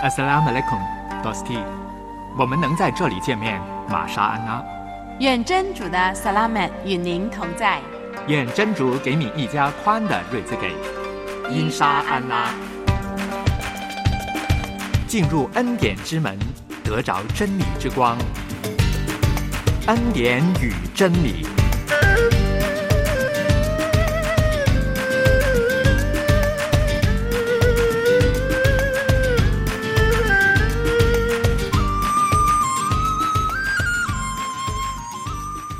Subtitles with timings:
[0.00, 0.78] Assalamu alaikum,
[1.24, 1.58] Dosti。
[2.38, 4.62] 我们能在这里见面，玛莎安娜。
[5.18, 7.80] 愿真主的萨拉曼与您同在。
[8.28, 10.72] 愿真主给你一家宽的瑞兹给。
[11.50, 12.50] 因沙安拉。
[15.08, 16.38] 进入恩典之门，
[16.84, 18.16] 得着真理之光。
[19.88, 21.44] 恩典与真理。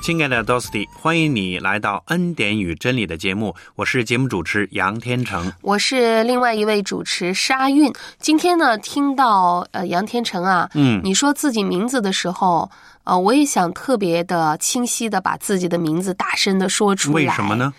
[0.09, 7.93] 亲爱的 Dosti，欢迎你来到《恩典与真理》的节目，我是节目主持杨天成，我是另外一位主持沙韵。
[8.19, 12.71] 今天呢，听到呃杨天成啊，嗯，你说自己名字的时候，
[13.05, 17.15] 呃，我也想特别的清晰的把自己的名字大声的说出来。
[17.15, 17.75] 为什么呢？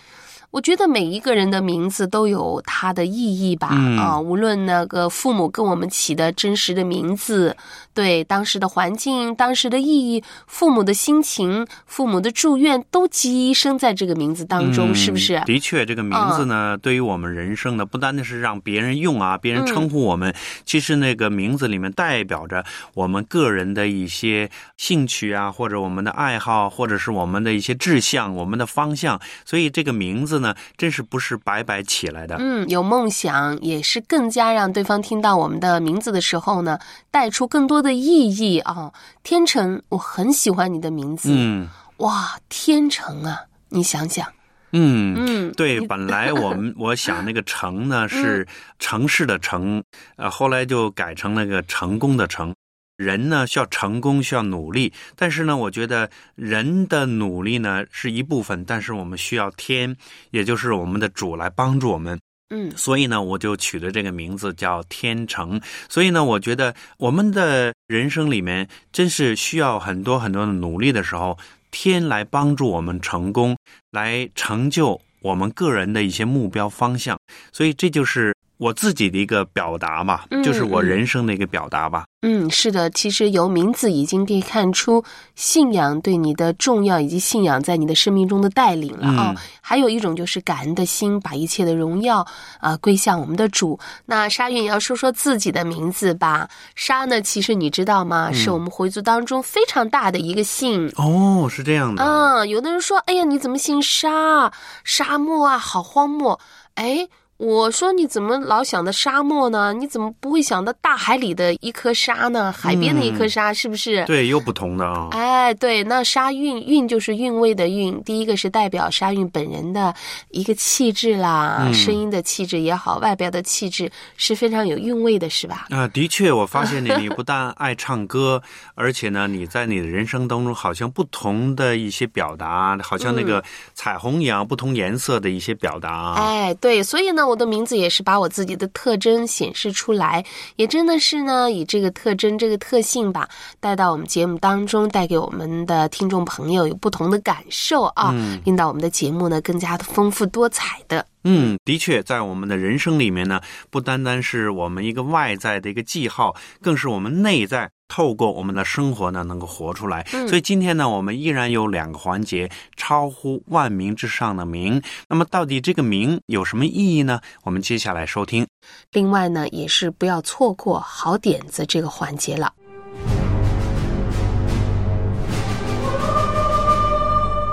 [0.50, 7.56] 我觉得每一个人的名字都有它的意义吧，嗯啊，无论那个父母跟我们起的真实的名字，
[7.94, 15.40] 对当时的环境、当时的意义、父母的心情、父母的祝愿，都寄生在这个名字当中，嗯是不是？
[15.46, 29.20] 的确，这个名字呢，对于我们人生呢，不单单是让别人用啊，别人称呼我们，其实那个名字里面代表着我们个人的一些兴趣啊，或者我们的爱好，或者是我们的一些志向、我们的方向。
[29.44, 32.36] 所以这个名字呢，真是不是白白起来的。
[32.38, 36.78] 嗯，有梦想也是更加让对方听到我们的名字的时候呢，
[37.10, 38.92] 带出更多的意义啊。
[39.22, 41.68] 天成，我很喜欢你的名字，嗯
[41.98, 44.26] 哇，天成啊，你想想，
[44.72, 45.14] 嗯。
[45.18, 48.46] 嗯，对，本来我们我想那个“成”呢是
[48.78, 49.82] 城市的“城”，
[50.16, 52.54] 呃，后来就改成那个成功的“成”。
[53.00, 59.96] 人呢需要成功，需要努力，但是呢，我觉得人的努力呢是一部分，但是我们需要天，
[60.32, 62.20] 也就是我们的主来帮助我们。
[62.52, 65.58] 嗯所以呢，我就取了这个名字叫天成。
[65.88, 71.38] 所以呢，我觉得我们的人生里面真是需要很多很多的努力的时候，
[71.70, 73.56] 天来帮助我们成功，
[73.92, 77.18] 来成就我们个人的一些目标方向。
[77.50, 82.04] 所以这就是我自己的一个表达嘛，嗯就是我嗯人生的一个表达吧。
[82.20, 85.02] 嗯，是的，其实由名字已经可以看出
[85.34, 92.26] 信仰对你的重要，以及信仰在你的生命中的带领了啊、嗯还有一种就是感恩的心，把一切的荣耀
[92.58, 93.78] 啊、归向我们的主。
[94.04, 96.46] 那沙韵也要说说自己的名字吧。
[96.74, 98.30] 沙呢，其实你知道吗？
[98.32, 100.92] 是我们回族当中非常大的一个姓。
[100.96, 102.04] 哦，是这样的。
[102.04, 104.52] 嗯，有的人说：“哎呀，你怎么姓沙？
[104.84, 106.38] 沙漠啊，好荒漠。”
[106.74, 107.06] 哎，
[107.40, 109.72] 我说你怎么老想的沙漠呢？
[109.72, 112.52] 你怎么不会想到大海里的一颗沙呢？
[112.52, 114.04] 海边的一颗沙，是不是？
[114.04, 115.08] 对，又不同的啊。
[115.12, 119.94] 哎，对，那沙韵韵就是韵味的韵，第一个是代表沙韵本人的
[120.28, 125.66] 一个气质啦，嗯声音的气质也好，外表的气质是非常有韵味的，是吧？
[125.70, 128.42] 啊，的确，我发现你，你不但爱唱歌，
[128.74, 136.12] 而且呢，你在你的人生当中，好像不同的一些表达，好像那个彩虹一样，不同颜色的一些表达。
[136.18, 140.24] 哎，对，所以呢，我的名字也是把我自己的特征显示出来，
[140.56, 143.28] 也真的是呢，以这个特征、这个特性吧，
[143.60, 151.06] 带到我们节目当中，带给我们的听众朋友有不同的感受啊，嗯令到我们的节目呢更加的丰富多彩的。
[151.24, 160.06] 嗯，的确，在我们的人生里面呢，不单单是我们一个外在的一个记号，更是我们内在透过我们的生活呢，能够活出来。
[160.12, 164.80] 嗯所以今天呢，我们依然有两个环节，超乎万民之上的名。
[165.08, 167.20] 那么，到底这个名有什么意义呢？
[167.42, 168.46] 我们接下来收听。
[168.92, 172.52] 另外呢，也是不要错过好点子这个环节了。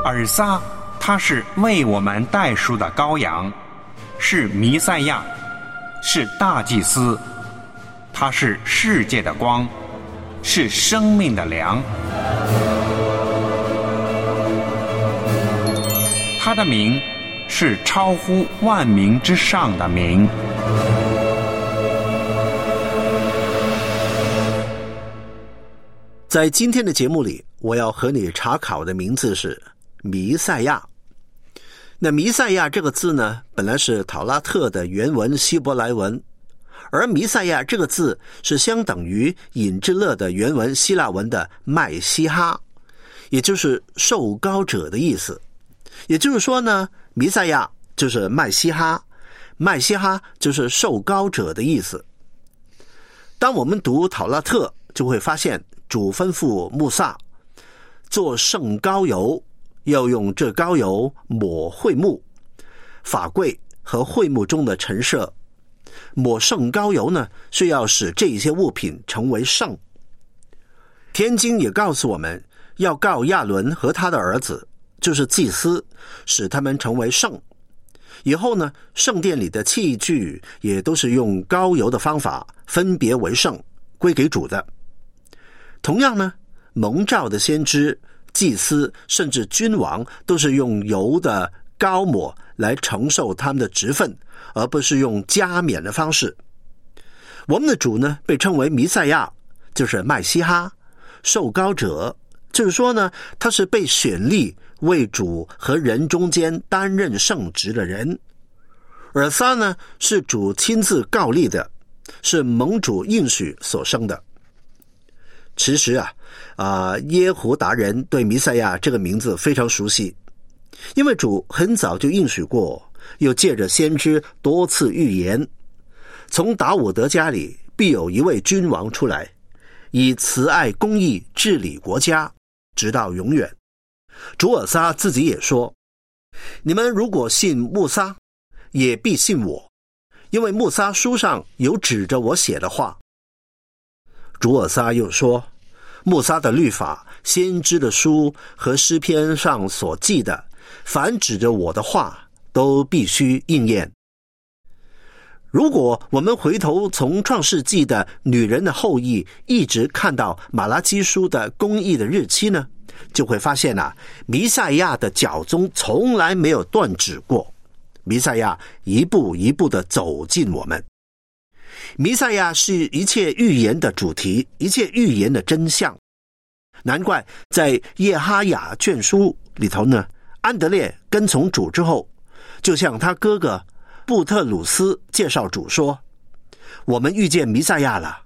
[0.06, 0.62] 尔撒，
[1.08, 3.50] 他是为我们代赎的羔羊，
[4.20, 5.24] 是弥赛亚，
[6.04, 7.18] 是大祭司，
[8.12, 9.66] 他是世界的光，
[10.44, 11.82] 是生命的粮。
[16.42, 17.00] 他的名
[17.48, 20.28] 是超乎万民之上的名。
[26.28, 29.58] 在今天的节目里，我要和你查考的名字是
[30.02, 30.84] 弥赛亚。
[32.00, 36.22] 那弥赛亚这个字呢，本来是讨拉特的原文希伯来文，
[36.92, 42.60] 而弥赛亚这个字是相等于尹志乐的原文希腊文的麦西哈，
[43.32, 45.42] 也就是受高者的意思。
[46.06, 49.04] 也就是说呢，弥赛亚就是麦西哈，
[49.58, 52.06] 麦西哈就是受高者的意思。
[53.40, 55.60] 当我们读讨拉特，就会发现
[55.90, 57.18] 主吩咐穆萨
[58.08, 59.44] 做圣膏油，
[59.88, 62.22] 要用这膏油抹会幕、
[63.04, 65.32] 法柜和会幕中的陈设，
[66.14, 69.76] 抹圣膏油呢，是要使这些物品成为圣。
[71.14, 72.44] 天经也告诉我们
[72.78, 74.68] 要告亚伦和他的儿子，
[75.00, 75.84] 就是祭司，
[76.26, 77.40] 使他们成为圣。
[78.24, 83.58] 以后呢，圣殿里的器具也都是用膏油的方法分别为圣，
[83.98, 84.68] 归给主的。
[85.82, 86.34] 同样呢，
[86.74, 87.98] 蒙召的先知、
[88.38, 94.16] 祭司甚至君王，都是用油的膏抹来承受他们的职分，
[94.54, 96.38] 而不是用加冕的方式。
[97.48, 99.28] 我们的主呢，被称为弥赛亚，
[99.74, 100.72] 就是麦西哈，
[101.24, 102.16] 受膏者，
[102.52, 104.56] 就是说呢，他是被选立。
[104.82, 108.20] 为主和人中间担任圣职的人，
[109.12, 111.68] 而撒呢是主亲自告立的，
[112.22, 114.24] 是盟主应许所生的。
[115.58, 116.14] 其实啊，
[116.56, 120.16] 啊耶胡达人对弥赛亚这个名字非常熟悉，
[120.96, 122.82] 因为主很早就应许过，
[123.18, 125.46] 又借着先知多次预言，
[126.28, 129.28] 从达伍德家里必有一位君王出来，
[129.92, 132.32] 以慈爱公义治理国家，
[132.76, 133.52] 直到永远。
[134.38, 135.74] 主尔撒自己也说
[136.62, 138.16] ：“你们如果信穆撒，
[138.72, 139.68] 也必信我，
[140.30, 142.96] 因为穆撒书上有指着我写的话。”
[144.40, 145.44] 主尔撒又说
[146.04, 150.44] ：“穆萨的律法、先知的书和诗篇上所记的，
[150.86, 153.92] 凡指着我的话，都必须应验。”
[155.50, 162.68] 如果我们回头从创世纪的女人的后裔，一直看到马拉基书的公义的日期呢？
[163.14, 163.94] 就会发现呐，
[164.26, 167.52] 弥赛亚的脚踪从来没有断指过。
[168.04, 170.84] 弥赛亚一步一步的走进我们。
[171.96, 175.96] 弥赛亚是一切预言的主题，一切预言的真相。
[176.84, 180.08] 难怪在叶哈雅卷书里头呢，
[180.42, 182.08] 安德烈跟从主之后，
[182.62, 183.62] 就向他哥哥
[184.06, 185.98] 布特鲁斯介绍主说
[186.86, 188.22] ：“我们遇见弥赛亚了。”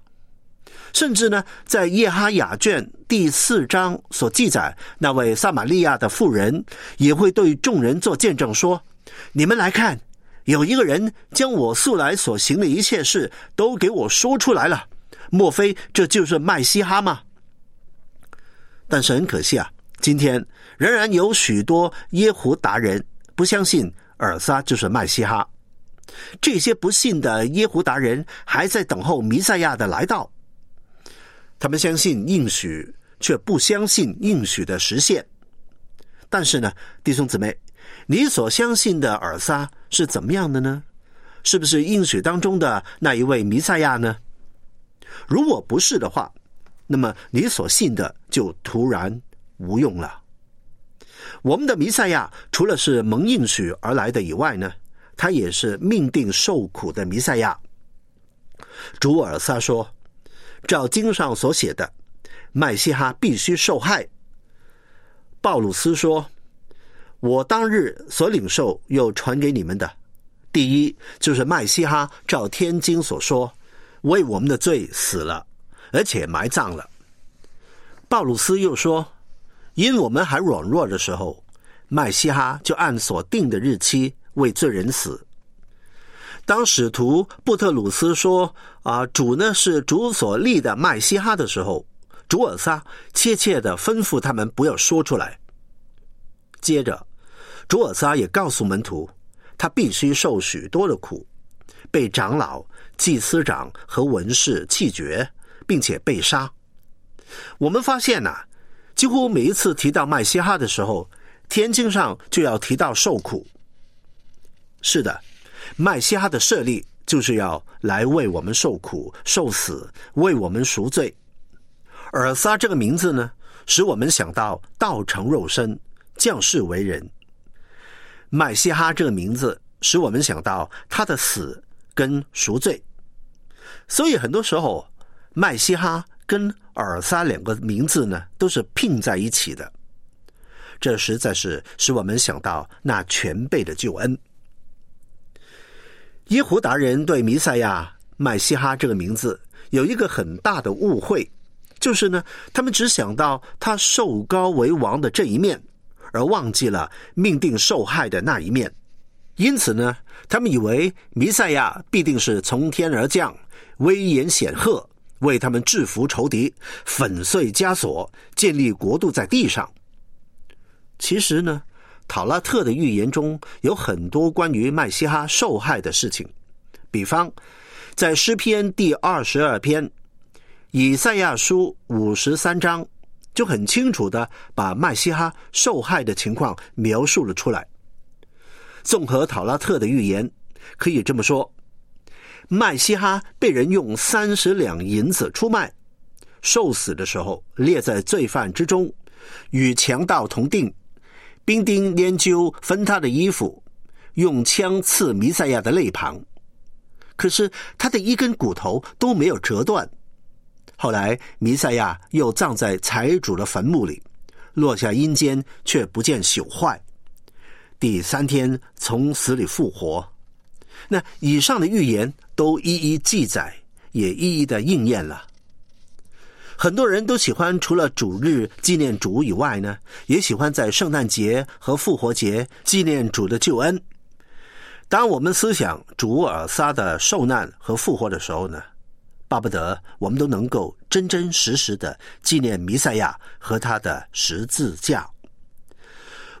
[0.92, 6.62] 甚至呢，在耶哈雅卷第四章所记载，那位撒玛利亚的妇人
[6.98, 8.78] 也会对众人做见证说
[9.32, 9.98] ：“你们来看，
[10.44, 14.84] 有一个人将我素来所行的一切事都给我说出来了。
[15.30, 17.20] 莫非这就是麦西哈吗？”
[18.88, 20.44] 但是很可惜啊，今天
[20.76, 23.02] 仍然有许多耶胡达人
[23.34, 25.48] 不相信尔撒就是麦西哈。
[26.40, 30.30] 这些不信的耶胡达人还在等候弥赛亚的来到。
[31.58, 35.24] 他们相信应许，却不相信应许的实现。
[36.28, 36.72] 但是呢，
[37.04, 37.56] 弟兄姊妹，
[38.12, 40.82] 你所相信的尔撒是怎么样的呢？
[41.44, 44.18] 是不是应许当中的那一位弥赛亚呢？
[45.26, 46.30] 如果不是的话，
[46.86, 49.18] 那么你所信的就突然
[49.56, 50.20] 无用了。
[51.40, 54.70] 我们的弥赛亚除了是蒙应许而来的以外呢，
[55.16, 57.58] 他也是命定受苦的弥赛亚。
[59.00, 59.88] 主尔撒说。
[60.68, 61.92] 照经上所写的，
[62.52, 64.06] 麦西哈必须受害。
[65.40, 66.24] 鲍鲁斯说
[67.22, 69.88] ：“我当日所领受又传给你们的，
[70.52, 73.48] 第一就是麦西哈照天经所说，
[74.00, 75.46] 为我们的罪死了，
[75.92, 76.84] 而且埋葬了。”
[78.10, 79.06] 鲍鲁斯又说
[79.74, 81.40] ：“因我们还软弱的时候，
[81.86, 85.24] 麦西哈就按所定的日期为罪人死。”
[86.44, 88.52] 当使徒布特鲁斯说
[88.82, 91.86] ：“啊，主呢是主所立的麦西哈的时候，
[92.28, 95.38] 主尔撒切切的吩咐他们不要说出来。
[96.60, 97.06] 接着，
[97.72, 99.08] 主尔撒也告诉门徒，
[99.56, 101.26] 他必须受许多的苦，
[101.90, 102.62] 被长老、
[102.98, 105.26] 祭司长和文士弃绝，
[105.66, 106.52] 并且被杀。
[107.56, 108.44] 我们发现呐，
[108.94, 111.08] 几乎每一次提到麦西哈的时候，
[111.48, 113.46] 天经上就要提到受苦。
[114.82, 115.18] 是的。”
[115.74, 121.10] 麦西哈的设立就是要来为我们受苦、受死，为我们赎罪。
[122.12, 123.32] 尔撒这个名字呢，
[123.64, 125.80] 使我们想到道成肉身、
[126.18, 127.08] 降世为人。
[128.34, 131.62] 麦西哈这个名字使我们想到他的死
[131.92, 132.82] 跟赎罪。
[133.86, 134.86] 所以很多时候，
[135.34, 139.70] 麦西哈跟尔撒两个名字呢，都是拼在一起的。
[140.80, 144.16] 这实在是使我们想到那全备的救恩。
[146.28, 149.38] 耶胡达人对弥赛亚麦西哈这个名字
[149.72, 151.30] 有一个很大的误会，
[151.78, 152.24] 就是呢，
[152.54, 155.62] 他们只想到他受高为王的这一面，
[156.12, 158.72] 而忘记了命定受害的那一面。
[159.36, 159.96] 因此呢，
[160.28, 163.34] 他们以为弥赛亚必定是从天而降，
[163.78, 164.88] 威严显赫，
[165.20, 166.52] 为他们制服仇敌，
[166.84, 169.68] 粉碎枷锁，建立国度在地上。
[170.98, 171.62] 其实呢。
[172.08, 176.28] 塔拉特的预言中有很多关于麦西哈受害的事情，
[176.90, 177.32] 比方，
[177.94, 179.88] 在诗篇第二十二篇、
[180.72, 182.86] 以赛亚书五十三章，
[183.34, 187.66] 就很清楚的把麦西哈受害的情况描述了出来。
[188.82, 190.30] 综合塔拉特的预言，
[190.76, 191.52] 可以这么说：
[192.48, 195.72] 麦西哈被人用三十两银子出卖，
[196.42, 198.92] 受死的时候列在罪犯之中，
[199.50, 200.72] 与强盗同定，
[201.44, 203.62] 兵丁研究分他的衣服，
[204.14, 206.20] 用枪刺弥赛亚的肋旁，
[207.16, 209.88] 可是他的一根骨头都没有折断。
[210.82, 214.02] 后来弥赛亚又葬在财主的坟墓里，
[214.52, 216.82] 落下阴间，却不见朽坏。
[217.78, 220.04] 第三天从死里复活，
[220.88, 223.54] 那以上的预言都一一记载，
[223.92, 225.22] 也一一的应验了。
[226.56, 233.80] 很多人都喜欢除了主日纪念主以外呢，也喜欢在圣诞节和复活节纪念主的救恩。
[234.88, 238.60] 当我们思想主尔撒的受难和复活的时候呢，
[239.32, 245.08] 巴不得我们都能够真真实实的纪念弥赛亚和他的十字架。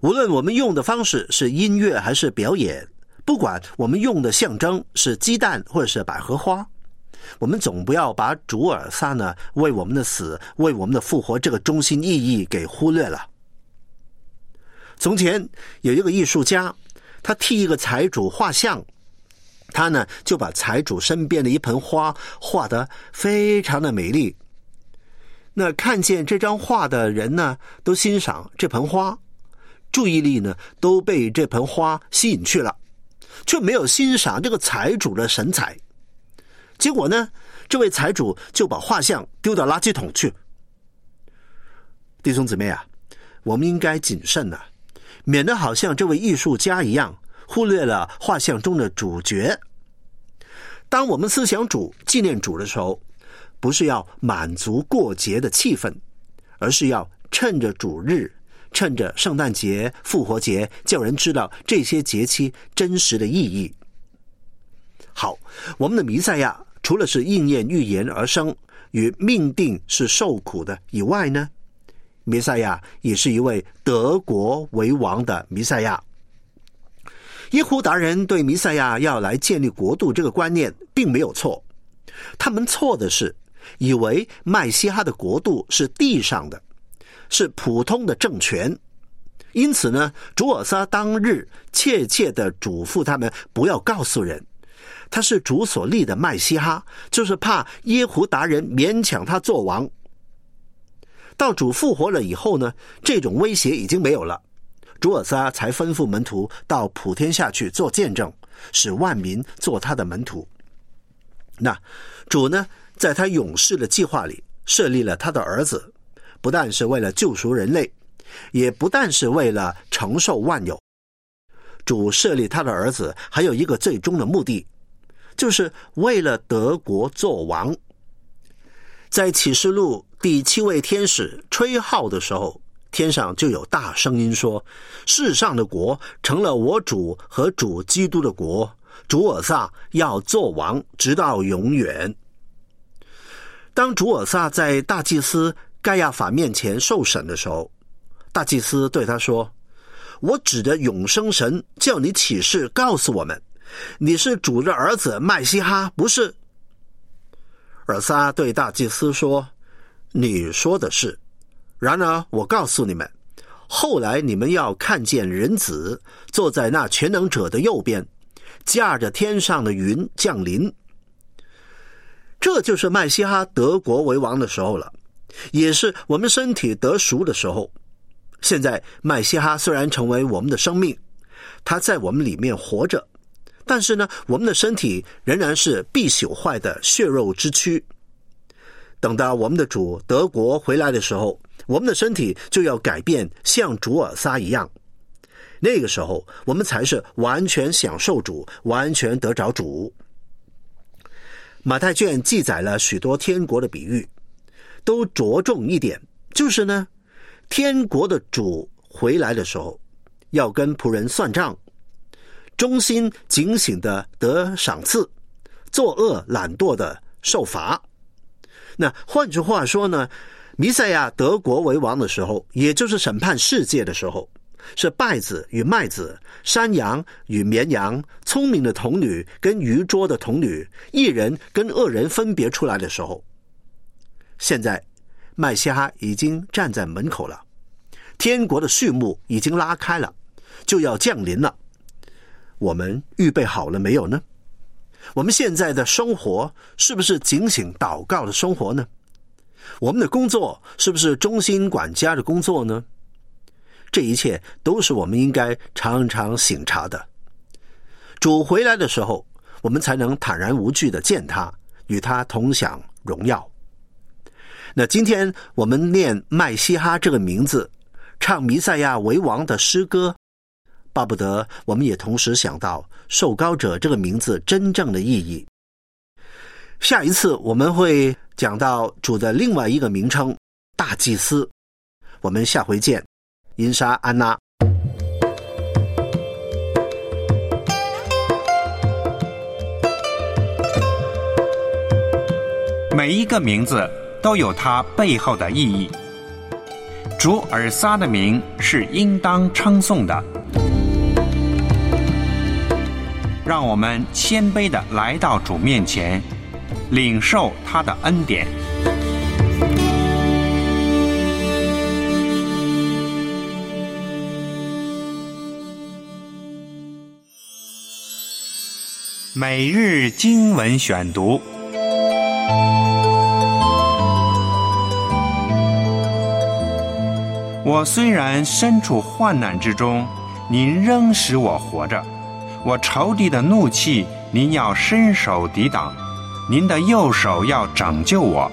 [0.02, 2.86] 无论我们用的方式是音乐还是表演，
[3.24, 6.66] 不管我们用的象征是鸡蛋或者是百合花，
[7.38, 13.26] 我们总不要把主尔撒呢为我们的死、为我们的复活这个中心意义给忽略了。
[14.98, 15.48] 从前
[15.80, 16.74] 有一个艺术家，
[17.22, 18.84] 他替一个财主画像，
[19.72, 24.36] 他呢就把财主身边的一盆花画得非常的美丽。
[25.54, 29.18] 那看见这张画的人呢，都欣赏这盆花。
[29.90, 32.74] 注意力呢都被这盆花吸引去了，
[33.44, 35.76] 却没有欣赏这个财主的神采。
[36.78, 37.28] 结果呢，
[37.68, 40.32] 这位财主就把画像丢到垃圾桶去。
[42.22, 42.82] 弟兄姊妹啊，
[43.42, 44.58] 我们应该谨慎呐，
[45.24, 47.14] 免得好像这位艺术家一样，
[47.52, 49.60] 忽略了画像中的主角。
[50.88, 52.98] 当我们思想主、纪念主的时候，
[53.60, 55.92] 不是要满足过节的气氛，
[56.58, 58.32] 而是要趁着主日。
[58.72, 63.70] 趁着圣诞节、复活节，叫人知道这些节期真实的意义。
[65.12, 65.36] 好，
[65.76, 68.56] 我们的弥赛亚除了是应验预言而生，
[68.92, 71.50] 与命定是受苦的以外呢，
[72.24, 76.02] 弥赛亚也是一位德国为王的弥赛亚。
[77.52, 81.62] 耶胡达人对弥赛亚要来建立国度这个观念并没有错，
[82.36, 83.34] 他们错的是
[83.78, 86.60] 以为麦西哈的国度是地上的。
[87.34, 88.78] 是普通的政权，
[89.52, 94.44] 因此呢，主尔撒当日切切的嘱咐他们不要告诉人，
[95.08, 99.88] 他是主所立的麦西哈，就是怕耶胡达人勉强他做王。
[101.38, 102.70] 到主复活了以后呢，
[103.02, 104.38] 这种威胁已经没有了，
[105.02, 108.32] 主尔撒才吩咐门徒到普天下去做见证，
[108.70, 110.46] 使万民做他的门徒。
[111.58, 111.76] 那
[112.28, 112.64] 主呢，
[112.96, 115.92] 在他勇士的计划里设立了他的儿子。
[116.40, 117.92] 不但是为了救赎人类，
[118.52, 120.80] 也不但是为了承受万有。
[121.84, 124.64] 主设立他的儿子，还有一个最终的目的，
[125.36, 127.76] 就是为了德国做王。
[129.10, 132.61] 在启示录第七位天使吹号的时候，
[132.92, 134.64] 天上就有大声音说
[135.04, 138.70] ：“世上的国成了我主和主基督的国，
[139.08, 142.14] 主尔撒要做王，直到永远。”
[143.74, 145.52] 当主尔撒在大祭司。
[145.84, 147.68] 盖亚法面前受审的时候，
[148.30, 149.52] 大祭司对他说
[150.22, 153.42] ：“我指着永生神叫你起誓，告诉我们，
[153.98, 156.32] 你是主的儿子麦西哈，不是？”
[157.86, 159.44] 尔撒对大祭司说
[160.14, 161.18] ：“你说的是。
[161.82, 163.10] 然而我告诉你们，
[163.66, 168.06] 后来你们要看见人子坐在那全能者的右边，
[168.64, 170.72] 驾着天上的云降临。
[172.38, 174.92] 这就是麦西哈德国为王的时候了。”
[175.50, 177.68] 也是我们身体得熟的时候。
[178.42, 180.96] 现在麦西哈虽然成为我们的生命，
[181.64, 183.04] 他在我们里面活着，
[183.66, 187.84] 但是呢，我们的身体仍然是必朽坏的血肉之躯。
[189.00, 194.70] 等到我们的主德国回来的时候，我们的身体就要改变，像主尔撒一样。
[195.60, 199.92] 那个时候，我们才是完全享受主，完全得着主。
[201.62, 204.08] 马太卷记载了许多天国的比喻。
[204.84, 206.02] 都着重一点，
[206.34, 206.88] 就是呢，
[207.48, 209.78] 天国的主回来的时候，
[210.30, 211.56] 要跟仆人算账，
[212.56, 215.08] 忠心警醒的得赏赐，
[215.70, 217.80] 作恶懒惰的受罚。
[218.76, 220.08] 那换句话说呢，
[220.62, 224.30] 弥赛亚德国为王的时候，也就是审判世界的时候，
[224.76, 233.24] 是稗子与麦子、山羊与绵羊、聪明的童女跟愚拙的童女、一人跟恶人分别出来的时候。
[234.38, 234.80] 现在，
[235.34, 237.42] 麦西哈已经站在门口了，
[238.16, 240.14] 天国的序幕已经拉开了，
[240.64, 241.52] 就要降临了。
[242.60, 244.22] 我们预备好了没有呢？
[245.14, 248.86] 我们现在的生活是不是警醒祷告的生活呢？
[249.80, 252.84] 我们的工作是不是忠心管家的工作呢？
[253.90, 257.04] 这一切都是我们应该常常醒察的。
[258.20, 259.26] 主回来的时候，
[259.60, 261.52] 我们才能坦然无惧的见他，
[261.88, 263.46] 与他同享荣耀。
[264.74, 267.70] 那今天我们念麦西哈这个名字，
[268.18, 270.16] 唱弥赛亚为王的诗歌，
[270.94, 275.46] 巴不得我们也同时想到受膏者这个名字真正的意义。
[276.80, 280.34] 下一次我们会讲到主的另外一个名称——
[280.76, 281.48] 大祭司。
[282.20, 283.04] 我们下回见，
[283.56, 284.36] 因沙安娜。
[292.96, 293.88] 每一个名字
[294.22, 295.90] 都有它背后的意义。
[297.18, 300.22] 主尔撒的名是应当称颂的。
[303.44, 306.22] 让我们谦卑的来到主面前。
[306.92, 308.46] 领受他的恩典。
[319.34, 321.40] 每日经文选读。
[327.64, 330.06] 我虽然身处患难之中，
[330.50, 332.04] 您仍使我活着。
[332.66, 335.90] 我仇敌的怒气，您要伸手抵挡。
[336.52, 338.52] 您的右手要拯救我。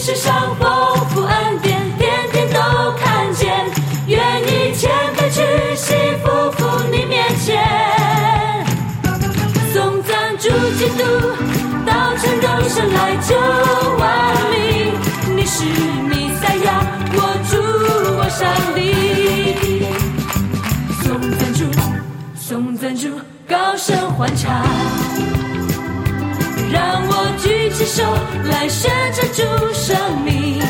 [0.00, 2.60] 世上丰富恩典，天天都
[2.92, 3.68] 看见。
[4.06, 5.42] 愿意谦卑屈
[5.74, 5.92] 膝
[6.24, 7.58] 匍匐你面前，
[9.72, 11.02] 颂赞主基督，
[11.84, 13.36] 道成肉身来救
[13.98, 15.36] 万民。
[15.36, 16.80] 你是弥赛亚，
[17.12, 17.16] 我
[17.50, 17.58] 主
[18.18, 19.84] 我上帝。
[21.02, 21.64] 颂赞主，
[22.36, 24.64] 颂赞主，高声欢唱。
[27.98, 28.04] 手
[28.44, 29.42] 来宣称主
[29.74, 30.62] 生命，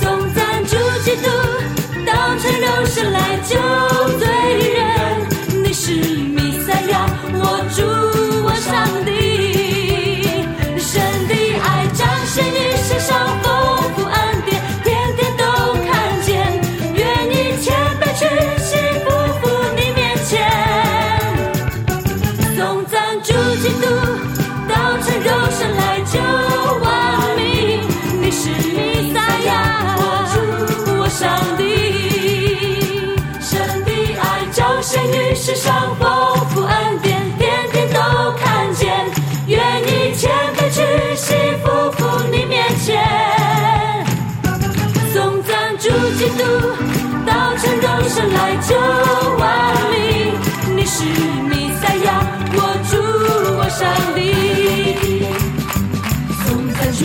[0.00, 1.28] 颂赞主基督，
[2.04, 3.54] 当成肉身来救
[4.18, 4.31] 罪。
[35.44, 36.06] 世上丰
[36.50, 37.98] 富恩典，天天都
[38.38, 38.88] 看见。
[39.48, 40.80] 愿意谦卑屈
[41.16, 43.02] 膝匍匐你面前，
[45.12, 46.44] 送赞主基督，
[47.26, 48.78] 到成肉生来救
[49.36, 50.76] 万民。
[50.76, 52.22] 你是弥赛亚，
[52.54, 53.02] 我主，
[53.58, 53.82] 我上
[54.14, 55.26] 帝。
[56.44, 57.00] 送赞主，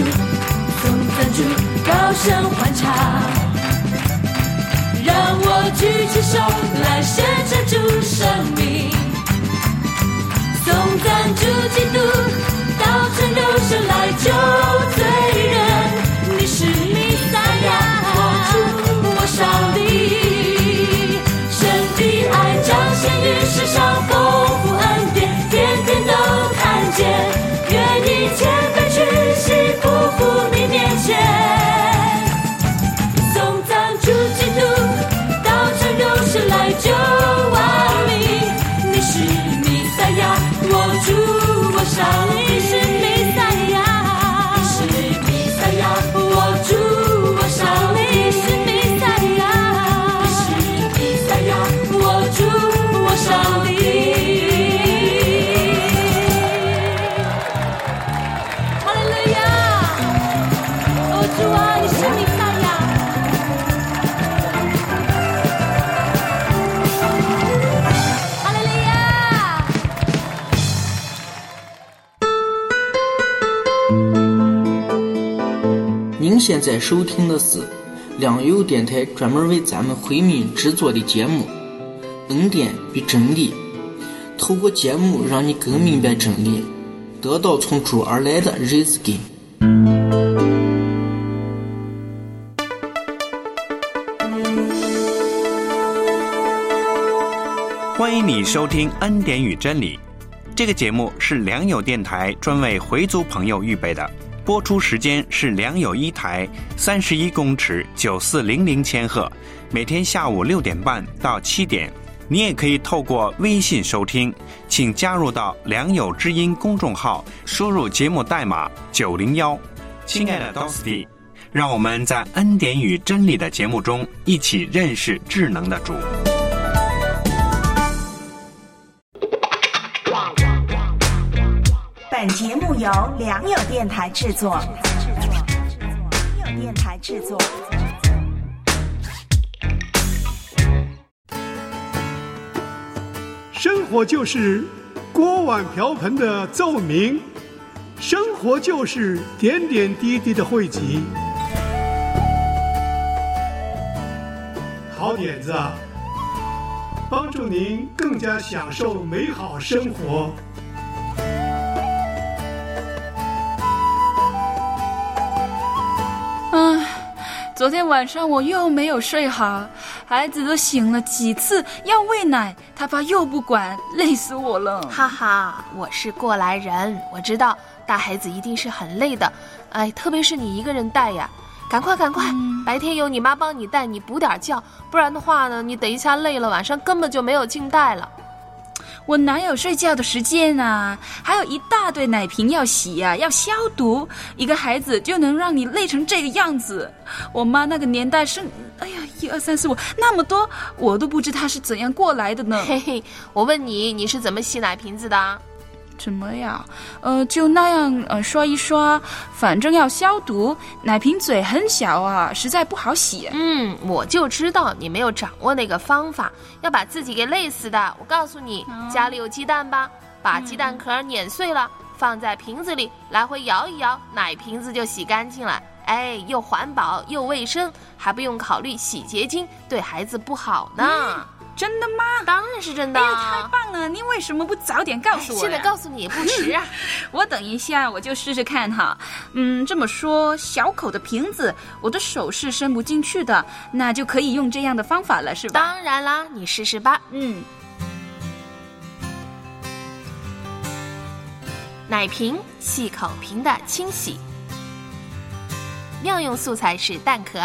[0.83, 0.85] 送
[1.17, 1.41] 赞主，
[1.87, 2.85] 高声欢唱。
[5.03, 5.81] 让我举
[6.13, 6.37] 起手
[6.83, 7.46] 来宣。
[41.97, 42.46] 主
[76.47, 77.59] 现在收听的是
[78.19, 81.43] 良友电台专门为咱们回民制作的节目
[82.29, 83.51] 《恩典与真理》，
[84.37, 86.63] 透过节目让你更明白真理，
[87.21, 89.17] 得到从主而来的日子根。
[97.97, 99.97] 欢迎你收听《恩典与真理》
[100.55, 104.09] 这个节目，是良友电台专为回族朋友预备的。
[104.47, 109.29] 播出时间是良友一台三十一公尺九四零零千赫，
[109.71, 111.91] 每天下午六点半到七点。
[112.29, 114.33] 你也可以透过微信收听，
[114.69, 119.59] 请加入到良友之音公众号，输入节目代码九零幺。
[120.05, 121.05] 亲爱的 Dosty，
[121.51, 125.91] 让我们在恩典与真理的节目中一起认识智能的主。
[132.19, 134.59] 本节目由良友电台制作。
[136.35, 137.37] 良友电台制作。
[143.51, 144.63] 生活就是
[145.13, 147.21] 锅碗瓢盆的奏鸣，
[147.99, 151.03] 生活就是点点滴滴的汇集。
[154.97, 155.71] 好点子啊，
[157.11, 160.31] 帮助您更加享受美好生活。
[167.57, 169.65] 昨天晚上我又没有睡好，
[170.05, 174.83] 孩子都醒了几次要喂奶，他爸又不管，累死我了。
[174.83, 179.33] 哈哈，我是过来人，我知道带孩子一定是很累的，
[179.71, 181.27] 哎，特别是你一个人带呀。
[181.67, 182.25] 赶快赶快，
[182.63, 188.07] 白天有你妈帮你带，你补点觉，不然的话呢，你等一下累了，晚上根本就没有劲带了。
[189.07, 190.99] 我哪有睡觉的时间啊？
[191.23, 196.91] 还有一大堆奶瓶要洗呀、要消毒，一个孩子就能让你累成这个样子。
[197.31, 198.41] 我妈那个年代是，
[198.79, 202.61] 哎呀，一二三四五那么多，我都不知她是怎样过来的呢。
[202.67, 205.41] 嘿嘿，我问你，你是怎么洗奶瓶子的？
[205.97, 206.63] 怎么呀？
[207.01, 209.01] 呃，就那样呃刷一刷，
[209.33, 210.55] 反正要消毒。
[210.81, 213.29] 奶瓶嘴很小啊，实在不好洗。
[213.33, 216.31] 嗯，我就知道你没有掌握那个方法，
[216.61, 217.95] 要把自己给累死的。
[217.99, 219.89] 我告诉你，家里有鸡蛋吧？
[220.21, 225.61] 把鸡蛋壳碾碎了，放在瓶子里，来回摇一摇，奶瓶子就洗干净了。
[225.85, 231.25] 哎，又环保又卫生，还不用考虑洗洁精对孩子不好呢。
[231.57, 232.05] 真的吗？
[232.23, 232.99] 当然是真的。
[232.99, 233.89] 哎呀，太棒了！
[233.89, 235.41] 你为什么不早点告诉我呀？
[235.41, 236.63] 现在告诉你也不迟啊。
[237.11, 238.95] 我等一下我就试试看哈。
[239.33, 245.59] 嗯，这么说，小口的瓶子，我的手是伸不进去的，那就可以用这样的方法了，是吧？
[245.59, 247.01] 当然啦，你试试吧。
[247.09, 247.43] 嗯，
[251.87, 254.19] 奶瓶细口瓶的清洗，
[256.03, 257.39] 妙用素材是蛋壳。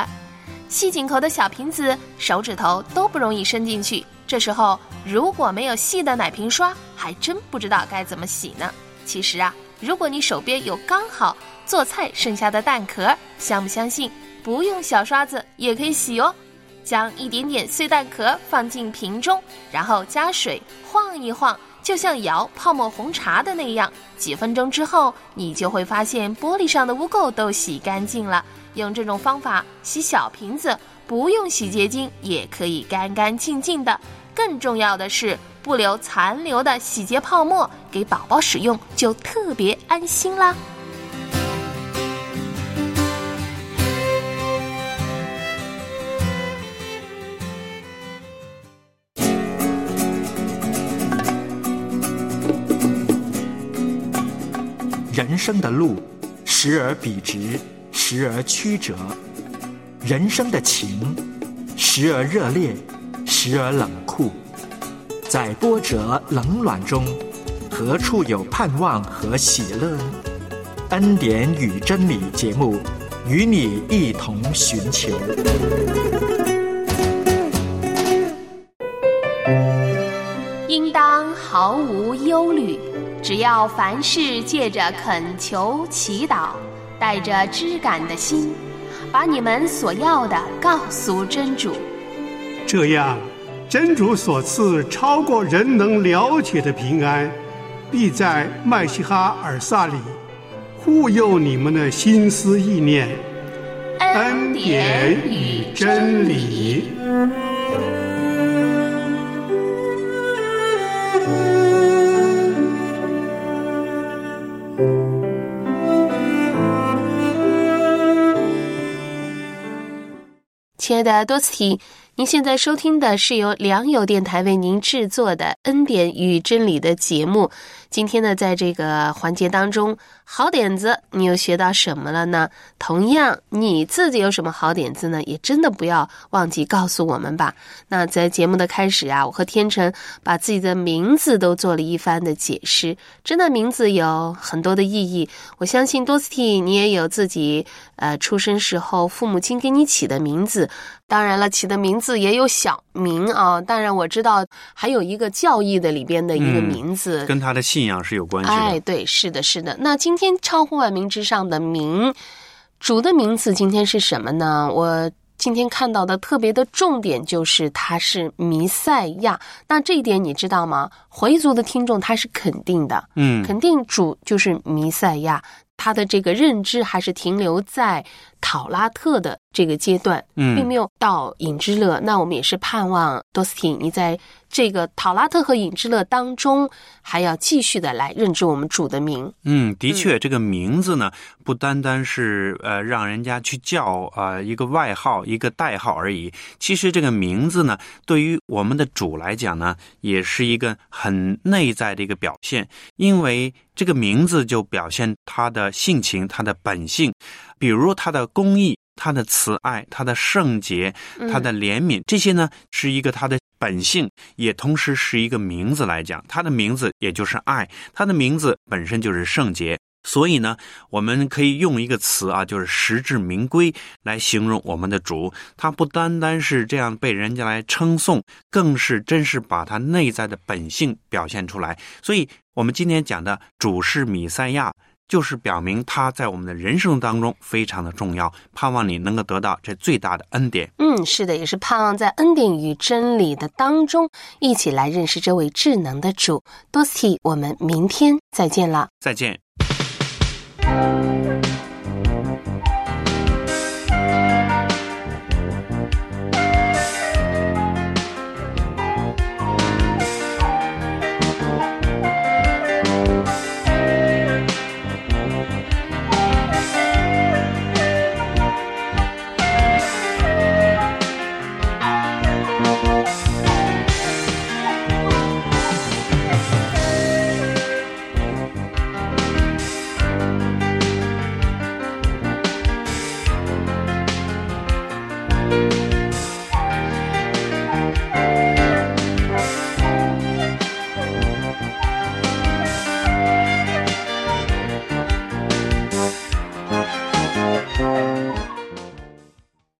[0.72, 4.02] 细颈口的小瓶子，手指头都不容易伸进去。
[4.26, 8.72] 这时候如果没有细的奶瓶刷，还真不知道该怎么洗呢。
[9.04, 14.10] 其实啊，如果你手边有刚好做菜剩下的蛋壳，相不相信
[14.42, 16.34] 不用小刷子也可以洗哦。
[16.82, 23.92] 将一点点碎蛋壳放进瓶中，然后加水晃一晃，就像摇泡沫红茶的那样。
[24.16, 28.44] 几分钟之后，你就会发现玻璃上的污垢都洗干净了。
[28.74, 34.00] 用这种方法洗小瓶子，不用洗洁精也可以干干净净的。
[34.34, 40.54] 更重要的是，不留残留的洗洁泡沫，给宝宝使用就特别安心啦。
[55.44, 55.96] 生的路，
[56.44, 57.58] 时而笔直，
[57.90, 58.94] 时而曲折；
[60.00, 61.16] 人生的情，
[61.76, 62.76] 时而热烈，
[63.26, 64.30] 时而冷酷。
[65.28, 67.04] 在波折冷暖中，
[67.68, 69.98] 何处有盼望和喜乐？
[70.90, 72.78] 恩典与真理节目
[73.28, 75.08] 与你一同寻求。
[80.68, 82.78] 应当毫无忧虑，
[83.22, 86.48] 只要凡事借着恳求、祈祷，
[86.98, 88.52] 带着知感的心，
[89.12, 91.76] 把你们所要的告诉真主。
[92.66, 93.16] 这样，
[93.68, 97.30] 真主所赐超过人能了解的平安，
[97.92, 99.94] 必在麦西哈尔萨里
[100.78, 103.08] 护佑你们的心思意念。
[104.00, 106.88] 恩典与真理。
[120.92, 121.80] 亲爱的多斯提，
[122.16, 127.50] 您现在收听的是由良友电台为您制作的《恩典与真理》的节目。
[127.92, 132.48] 今天呢，在这个环节当中，好点子，你又学到什么了呢？
[132.78, 135.22] 同样，你自己有什么好点子呢？
[135.24, 137.54] 也真的不要忘记告诉我们吧。
[137.88, 142.96] 那在节目的开始啊，我和天成把自己的名字都做了一番的解释。
[143.22, 145.28] 真的名字有很多的意义，
[145.58, 150.70] 我相信多斯蒂你也有自己呃出生时候父母亲给你起的名字。
[151.06, 153.60] 当然了，起的名字也有小名啊。
[153.60, 158.54] 当然，我知道还有一个教义的里边的一个名字，嗯、跟他的信仰是有关系的。
[158.54, 159.76] 哎，对，是的，是的。
[159.80, 162.14] 那今天超乎万民之上的名，
[162.78, 164.70] 主的名字今天是什么呢？
[164.72, 169.40] 我今天看到的特别的重点就是他是弥赛亚。
[169.66, 170.88] 那这一点你知道吗？
[171.08, 175.42] 回族的听众他是肯定的，嗯，肯定主就是弥赛亚。
[175.76, 178.04] 他的这个认知还是停留在
[178.40, 182.00] 讨拉特的这个阶段，嗯，并没有到隐之乐。
[182.00, 186.68] 那我们也是盼望多斯汀，你在这个讨拉特和隐之乐当中，
[187.00, 189.32] 还要继续的来认知我们主的名。
[189.44, 191.10] 嗯，的确，这个名字呢，
[191.44, 196.32] 不单单是呃让人家去叫啊、呃、一个外号、一个代号而已。
[196.58, 207.12] 其实这个名字呢，对于我们的主来讲呢，也是一个很内在的一个表现，因为这个名字就表现他的性情、他的本性，
[207.58, 210.94] 比如他的公义、他的慈爱、他的圣洁、
[211.28, 219.76] 他的怜悯，这些呢是一个他的本性，也同时是一个名字来讲，他的名字也就是爱，他的名字本身就是圣洁。
[220.04, 220.56] 所以呢，
[220.90, 225.32] 我们可以用一个词啊，就是实至名归来形容我们的主。
[225.56, 231.76] 他不单单是这样被人家来称颂，更是真是把他内在的本性表现出来。
[232.02, 234.72] 所以，我们今天讲的主是弥赛亚，
[235.12, 238.32] 就是表明他在我们的人生当中非常的重要。
[238.54, 240.72] 盼望你能够得到这最大的恩典。
[240.78, 244.08] 嗯，是的，也是盼望在恩典与真理的当中，
[244.40, 246.42] 一起来认识这位智能的主。
[246.70, 248.88] 多斯蒂，我们明天再见了。
[249.00, 249.38] 再见。